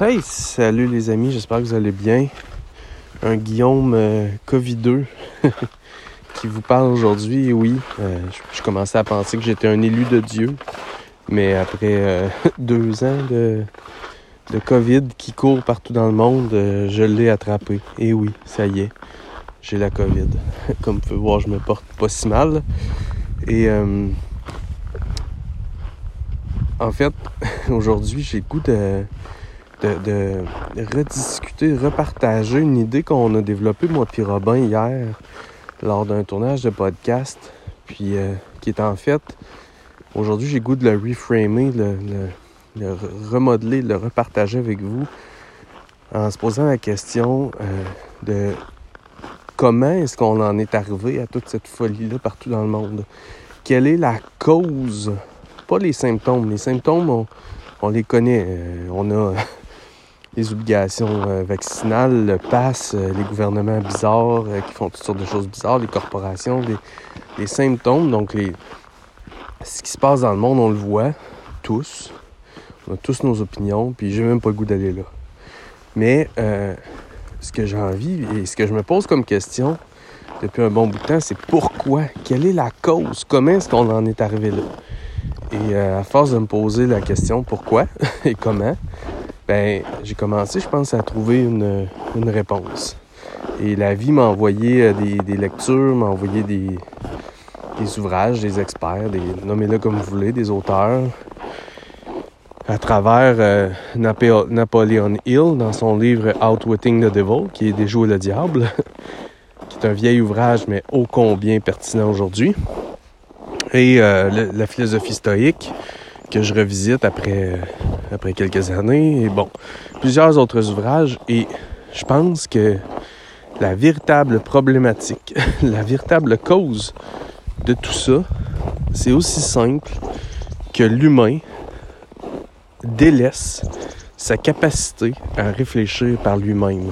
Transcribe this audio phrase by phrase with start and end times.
[0.00, 2.28] Hey, salut les amis, j'espère que vous allez bien.
[3.20, 5.06] Un Guillaume euh, Covideux
[6.34, 7.52] qui vous parle aujourd'hui.
[7.52, 8.20] Oui, euh,
[8.52, 10.54] je, commençais à penser que j'étais un élu de Dieu,
[11.28, 13.64] mais après euh, deux ans de,
[14.52, 17.80] de Covid qui court partout dans le monde, je l'ai attrapé.
[17.98, 18.90] Et oui, ça y est,
[19.62, 20.28] j'ai la Covid.
[20.80, 22.62] Comme vous pouvez voir, je me porte pas si mal.
[23.48, 23.68] Et
[26.78, 27.12] en fait,
[27.68, 29.02] aujourd'hui, j'ai le goût de
[29.82, 30.44] de,
[30.94, 35.06] rediscuter, repartager une idée qu'on a développée, moi et Robin, hier,
[35.82, 37.38] lors d'un tournage de podcast,
[37.86, 39.22] puis euh, qui est en fait,
[40.14, 41.96] aujourd'hui, j'ai goût de le reframer, le,
[42.76, 42.96] le,
[43.30, 45.06] remodeler, le repartager avec vous,
[46.14, 47.84] en se posant la question euh,
[48.22, 48.54] de
[49.56, 53.04] comment est-ce qu'on en est arrivé à toute cette folie-là partout dans le monde?
[53.62, 55.12] Quelle est la cause?
[55.66, 56.48] Pas les symptômes.
[56.50, 57.26] Les symptômes, on,
[57.82, 58.46] on les connaît.
[58.48, 59.34] Euh, on a
[60.38, 65.18] les obligations euh, vaccinales, le pass, euh, les gouvernements bizarres euh, qui font toutes sortes
[65.18, 66.62] de choses bizarres, les corporations,
[67.38, 68.08] les, symptômes.
[68.08, 68.36] Donc,
[69.64, 71.12] ce qui se passe dans le monde, on le voit
[71.62, 72.12] tous.
[72.88, 75.02] On a tous nos opinions, puis j'ai même pas le goût d'aller là.
[75.94, 76.28] Mais
[77.40, 79.78] ce que j'ai envie et ce que je me pose comme question
[80.42, 82.04] depuis un bon bout de temps, c'est pourquoi?
[82.24, 83.24] Quelle est la cause?
[83.26, 84.62] Comment est-ce qu'on en est arrivé là?
[85.52, 87.86] Et à force de me poser la question pourquoi
[88.24, 88.76] et comment,
[89.48, 91.88] ben, j'ai commencé, je pense, à trouver une,
[92.26, 92.98] réponse.
[93.62, 96.76] Et la vie m'a envoyé euh, des, lectures, m'a envoyé des,
[97.98, 101.00] ouvrages, des experts, des, nommez-le comme vous voulez, des auteurs,
[102.68, 108.18] à travers euh, Napoleon Hill dans son livre Outwitting the Devil, qui est Déjouer le
[108.18, 108.70] diable,
[109.70, 112.54] qui est un vieil ouvrage, mais ô combien pertinent aujourd'hui.
[113.72, 115.72] Et euh, la philosophie stoïque,
[116.30, 117.54] que je revisite après,
[118.12, 119.22] après quelques années.
[119.22, 119.48] Et bon,
[120.00, 121.18] plusieurs autres ouvrages.
[121.28, 121.46] Et
[121.92, 122.76] je pense que
[123.60, 126.94] la véritable problématique, la véritable cause
[127.64, 128.22] de tout ça,
[128.92, 129.92] c'est aussi simple
[130.72, 131.38] que l'humain
[132.84, 133.62] délaisse
[134.16, 136.90] sa capacité à réfléchir par lui-même.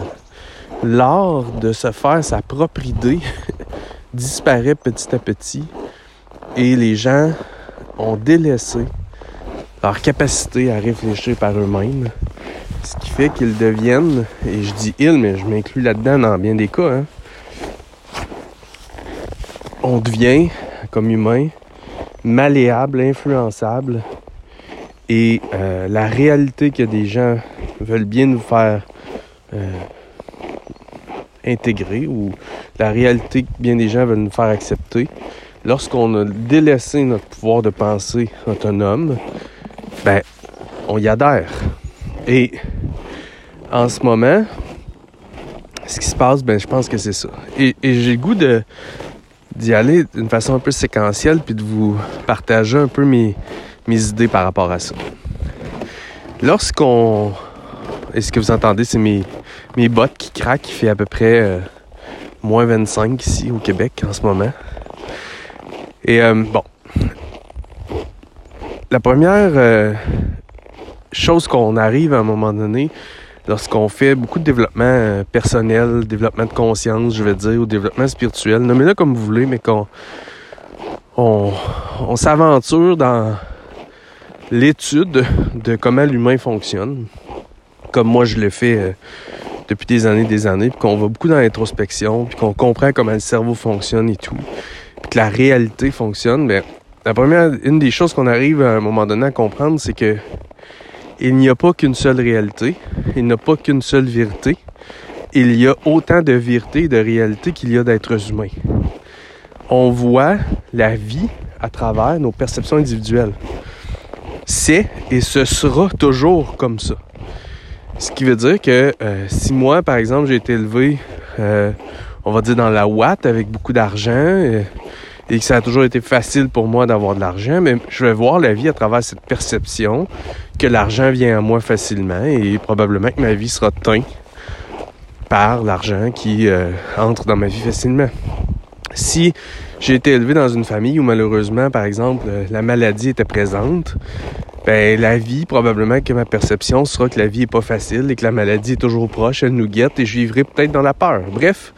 [0.82, 3.20] L'art de se faire sa propre idée
[4.14, 5.64] disparaît petit à petit
[6.56, 7.32] et les gens
[7.98, 8.80] ont délaissé
[9.86, 12.08] leur capacité à réfléchir par eux-mêmes.
[12.82, 16.56] Ce qui fait qu'ils deviennent, et je dis ils, mais je m'inclus là-dedans dans bien
[16.56, 17.04] des cas, hein,
[19.84, 20.48] on devient,
[20.90, 21.50] comme humain,
[22.24, 24.02] malléable, influençable.
[25.08, 27.38] Et euh, la réalité que des gens
[27.80, 28.84] veulent bien nous faire
[29.54, 29.70] euh,
[31.46, 32.32] intégrer, ou
[32.80, 35.06] la réalité que bien des gens veulent nous faire accepter,
[35.64, 39.16] lorsqu'on a délaissé notre pouvoir de pensée autonome,
[40.06, 40.22] ben,
[40.86, 41.50] on y adhère.
[42.28, 42.52] Et
[43.72, 44.44] en ce moment,
[45.84, 47.28] ce qui se passe, ben, je pense que c'est ça.
[47.58, 52.78] Et, j'ai le goût d'y aller d'une façon un peu séquentielle, puis de vous partager
[52.78, 53.34] un peu mes,
[53.88, 54.94] mes idées par rapport à ça.
[56.40, 57.32] Lorsqu'on...
[58.14, 59.24] Et ce que vous entendez, c'est mes,
[59.76, 60.68] mes bottes qui craquent.
[60.68, 61.58] Il fait à peu près euh,
[62.44, 64.52] moins 25 ici au Québec en ce moment.
[66.04, 66.62] Et euh, bon,
[68.90, 69.94] la première euh,
[71.12, 72.90] chose qu'on arrive à un moment donné,
[73.48, 78.06] lorsqu'on fait beaucoup de développement euh, personnel, développement de conscience, je vais dire, ou développement
[78.06, 79.86] spirituel, nommez-le comme vous voulez, mais qu'on
[81.16, 83.34] on, s'aventure dans
[84.50, 85.24] l'étude
[85.54, 87.06] de comment l'humain fonctionne,
[87.92, 88.92] comme moi je l'ai fait euh,
[89.68, 93.12] depuis des années des années, puis qu'on va beaucoup dans l'introspection, puis qu'on comprend comment
[93.12, 94.36] le cerveau fonctionne et tout,
[95.02, 96.62] puis que la réalité fonctionne, bien,
[97.06, 100.16] la première, une des choses qu'on arrive à un moment donné à comprendre, c'est que
[101.20, 102.74] il n'y a pas qu'une seule réalité,
[103.14, 104.56] il n'y a pas qu'une seule vérité.
[105.32, 108.48] Il y a autant de vérité et de réalité qu'il y a d'êtres humains.
[109.70, 110.38] On voit
[110.74, 111.28] la vie
[111.60, 113.34] à travers nos perceptions individuelles.
[114.44, 116.96] C'est et ce sera toujours comme ça.
[117.98, 120.98] Ce qui veut dire que euh, si moi, par exemple, j'ai été élevé,
[121.38, 121.70] euh,
[122.24, 124.62] on va dire dans la Watt avec beaucoup d'argent, euh,
[125.30, 128.12] et que ça a toujours été facile pour moi d'avoir de l'argent, mais je vais
[128.12, 130.06] voir la vie à travers cette perception
[130.58, 134.06] que l'argent vient à moi facilement et probablement que ma vie sera teinte
[135.28, 138.08] par l'argent qui euh, entre dans ma vie facilement.
[138.94, 139.32] Si
[139.80, 143.96] j'ai été élevé dans une famille où malheureusement, par exemple, euh, la maladie était présente,
[144.64, 148.16] ben la vie, probablement que ma perception sera que la vie est pas facile et
[148.16, 150.94] que la maladie est toujours proche, elle nous guette et je vivrai peut-être dans la
[150.94, 151.22] peur.
[151.30, 151.72] Bref,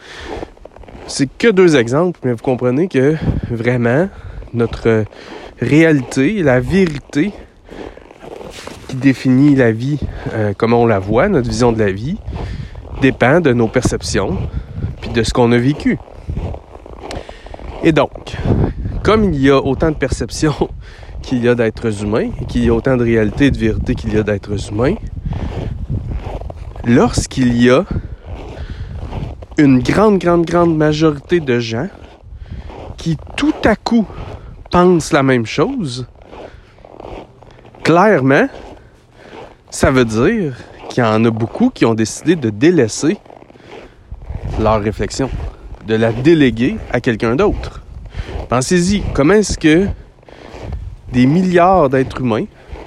[1.08, 3.16] c'est que deux exemples, mais vous comprenez que
[3.50, 4.08] vraiment,
[4.52, 5.05] notre
[5.60, 7.32] réalité, la vérité,
[8.88, 9.99] qui définit la vie,
[10.32, 12.19] euh, comment on la voit, notre vision de la vie,
[13.00, 14.38] dépend de nos perceptions,
[15.00, 15.99] puis de ce qu'on a vécu.
[17.82, 18.37] Et donc,
[19.02, 20.69] comme il y a autant de perceptions
[21.22, 23.94] qu'il y a d'êtres humains, et qu'il y a autant de réalité et de vérité
[23.94, 24.94] qu'il y a d'êtres humains,
[26.84, 27.84] lorsqu'il y a
[29.58, 31.88] une grande, grande, grande majorité de gens
[32.96, 34.06] qui tout à coup
[34.70, 36.06] pensent la même chose,
[37.82, 38.46] clairement,
[39.69, 40.56] ça veut dire
[40.88, 43.19] qu'il y en a beaucoup qui ont décidé de délaisser
[44.60, 45.28] leur réflexion,
[45.88, 47.82] de la déléguer à quelqu'un d'autre.
[48.49, 49.88] Pensez-y, comment est-ce que
[51.12, 52.44] des milliards d'êtres humains,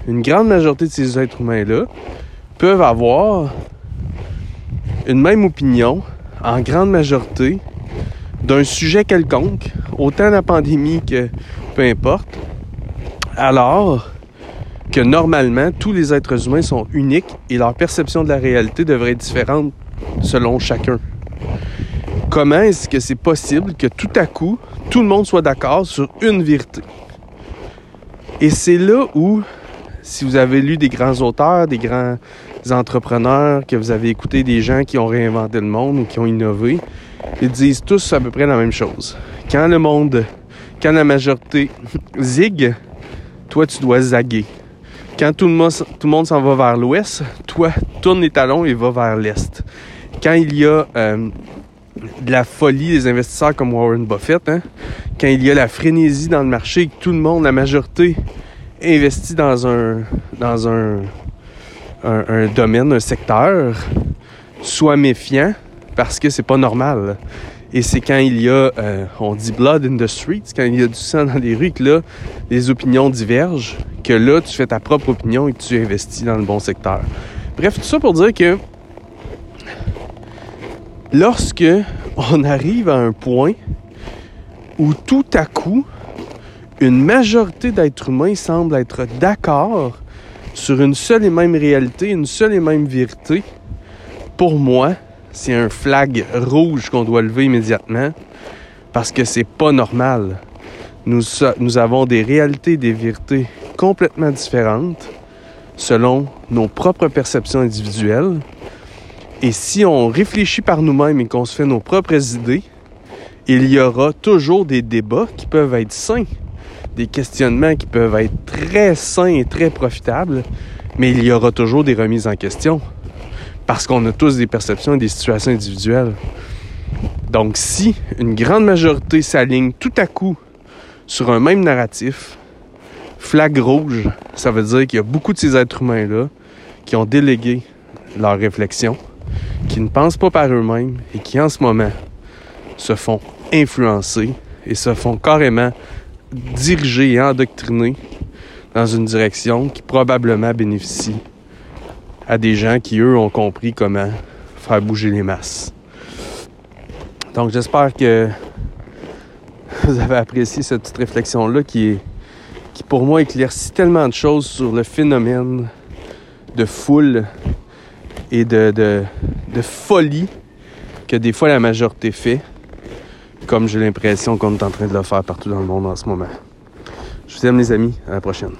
[0.08, 1.84] une grande majorité de ces êtres humains-là,
[2.58, 3.54] peuvent avoir
[5.06, 6.02] une même opinion
[6.44, 7.60] en grande majorité
[8.44, 11.30] d'un sujet quelconque, autant la pandémie que
[11.76, 12.40] peu importe,
[13.38, 14.10] alors
[14.92, 19.12] que normalement tous les êtres humains sont uniques et leur perception de la réalité devrait
[19.12, 19.74] être différente
[20.22, 21.00] selon chacun.
[22.30, 24.58] Comment est-ce que c'est possible que tout à coup
[24.90, 26.82] tout le monde soit d'accord sur une vérité?
[28.40, 29.42] Et c'est là où,
[30.02, 32.18] si vous avez lu des grands auteurs, des grands
[32.70, 36.26] entrepreneurs, que vous avez écouté des gens qui ont réinventé le monde ou qui ont
[36.26, 36.80] innové,
[37.42, 39.18] ils disent tous à peu près la même chose.
[39.52, 40.26] Quand le monde,
[40.82, 41.70] quand la majorité
[42.20, 42.76] zig,
[43.50, 44.46] toi tu dois zaguer.
[45.18, 47.72] Quand tout le monde, s'en va vers l'ouest, toi
[48.02, 49.64] tourne les talons et va vers l'est.
[50.22, 51.30] Quand il y a euh,
[52.22, 54.62] de la folie des investisseurs comme Warren Buffett, hein,
[55.20, 58.16] quand il y a la frénésie dans le marché, que tout le monde, la majorité,
[58.84, 60.02] investit dans un
[60.40, 61.02] dans un
[62.04, 63.76] un, domaine, un secteur,
[64.62, 65.54] soit méfiant
[65.96, 67.18] parce que c'est pas normal.
[67.74, 70.80] Et c'est quand il y a, euh, on dit blood in the streets, quand il
[70.80, 72.02] y a du sang dans les rues, que là,
[72.50, 76.36] les opinions divergent, que là, tu fais ta propre opinion et que tu investis dans
[76.36, 77.00] le bon secteur.
[77.56, 78.58] Bref, tout ça pour dire que
[81.14, 81.64] lorsque
[82.18, 83.54] on arrive à un point
[84.78, 85.86] où tout à coup,
[86.82, 89.98] une majorité d'êtres humains semblent être d'accord
[90.54, 93.44] sur une seule et même réalité, une seule et même vérité,
[94.38, 94.96] pour moi,
[95.32, 98.12] c'est un flag rouge qu'on doit lever immédiatement
[98.92, 100.40] parce que c'est pas normal.
[101.06, 105.10] Nous, avons des réalités, des vérités complètement différentes
[105.76, 108.40] selon nos propres perceptions individuelles.
[109.42, 112.62] Et si on réfléchit par nous-mêmes et qu'on se fait nos propres idées,
[113.48, 116.26] il y aura toujours des débats qui peuvent être sains
[116.96, 120.44] des questionnements qui peuvent être très sains et très profitables,
[120.98, 122.82] mais il y aura toujours des remises en question
[123.66, 126.14] parce qu'on a tous des perceptions et des situations individuelles.
[127.30, 130.36] Donc si une grande majorité s'aligne tout à coup
[131.08, 132.38] sur un même narratif,
[133.18, 136.28] flag rouge, ça veut dire qu'il y a beaucoup de ces êtres humains-là
[136.86, 137.62] qui ont délégué
[138.20, 138.98] leur réflexion,
[139.70, 141.92] qui ne pensent pas par eux-mêmes et qui en ce moment
[142.76, 143.22] se font
[143.54, 144.34] influencer
[144.66, 145.72] et se font carrément
[146.32, 147.96] dirigé et endoctriné
[148.74, 151.16] dans une direction qui probablement bénéficie
[152.28, 154.10] à des gens qui, eux, ont compris comment
[154.56, 155.74] faire bouger les masses.
[157.34, 158.30] Donc j'espère que
[159.84, 162.00] vous avez apprécié cette petite réflexion-là qui est
[162.74, 165.68] qui pour moi éclaircit tellement de choses sur le phénomène
[166.56, 167.26] de foule
[168.32, 170.28] et de, de folie
[171.08, 172.40] que des fois la majorité fait
[173.48, 175.96] comme j'ai l'impression qu'on est en train de le faire partout dans le monde en
[175.96, 176.28] ce moment.
[177.28, 178.52] Je vous aime les amis, à la prochaine.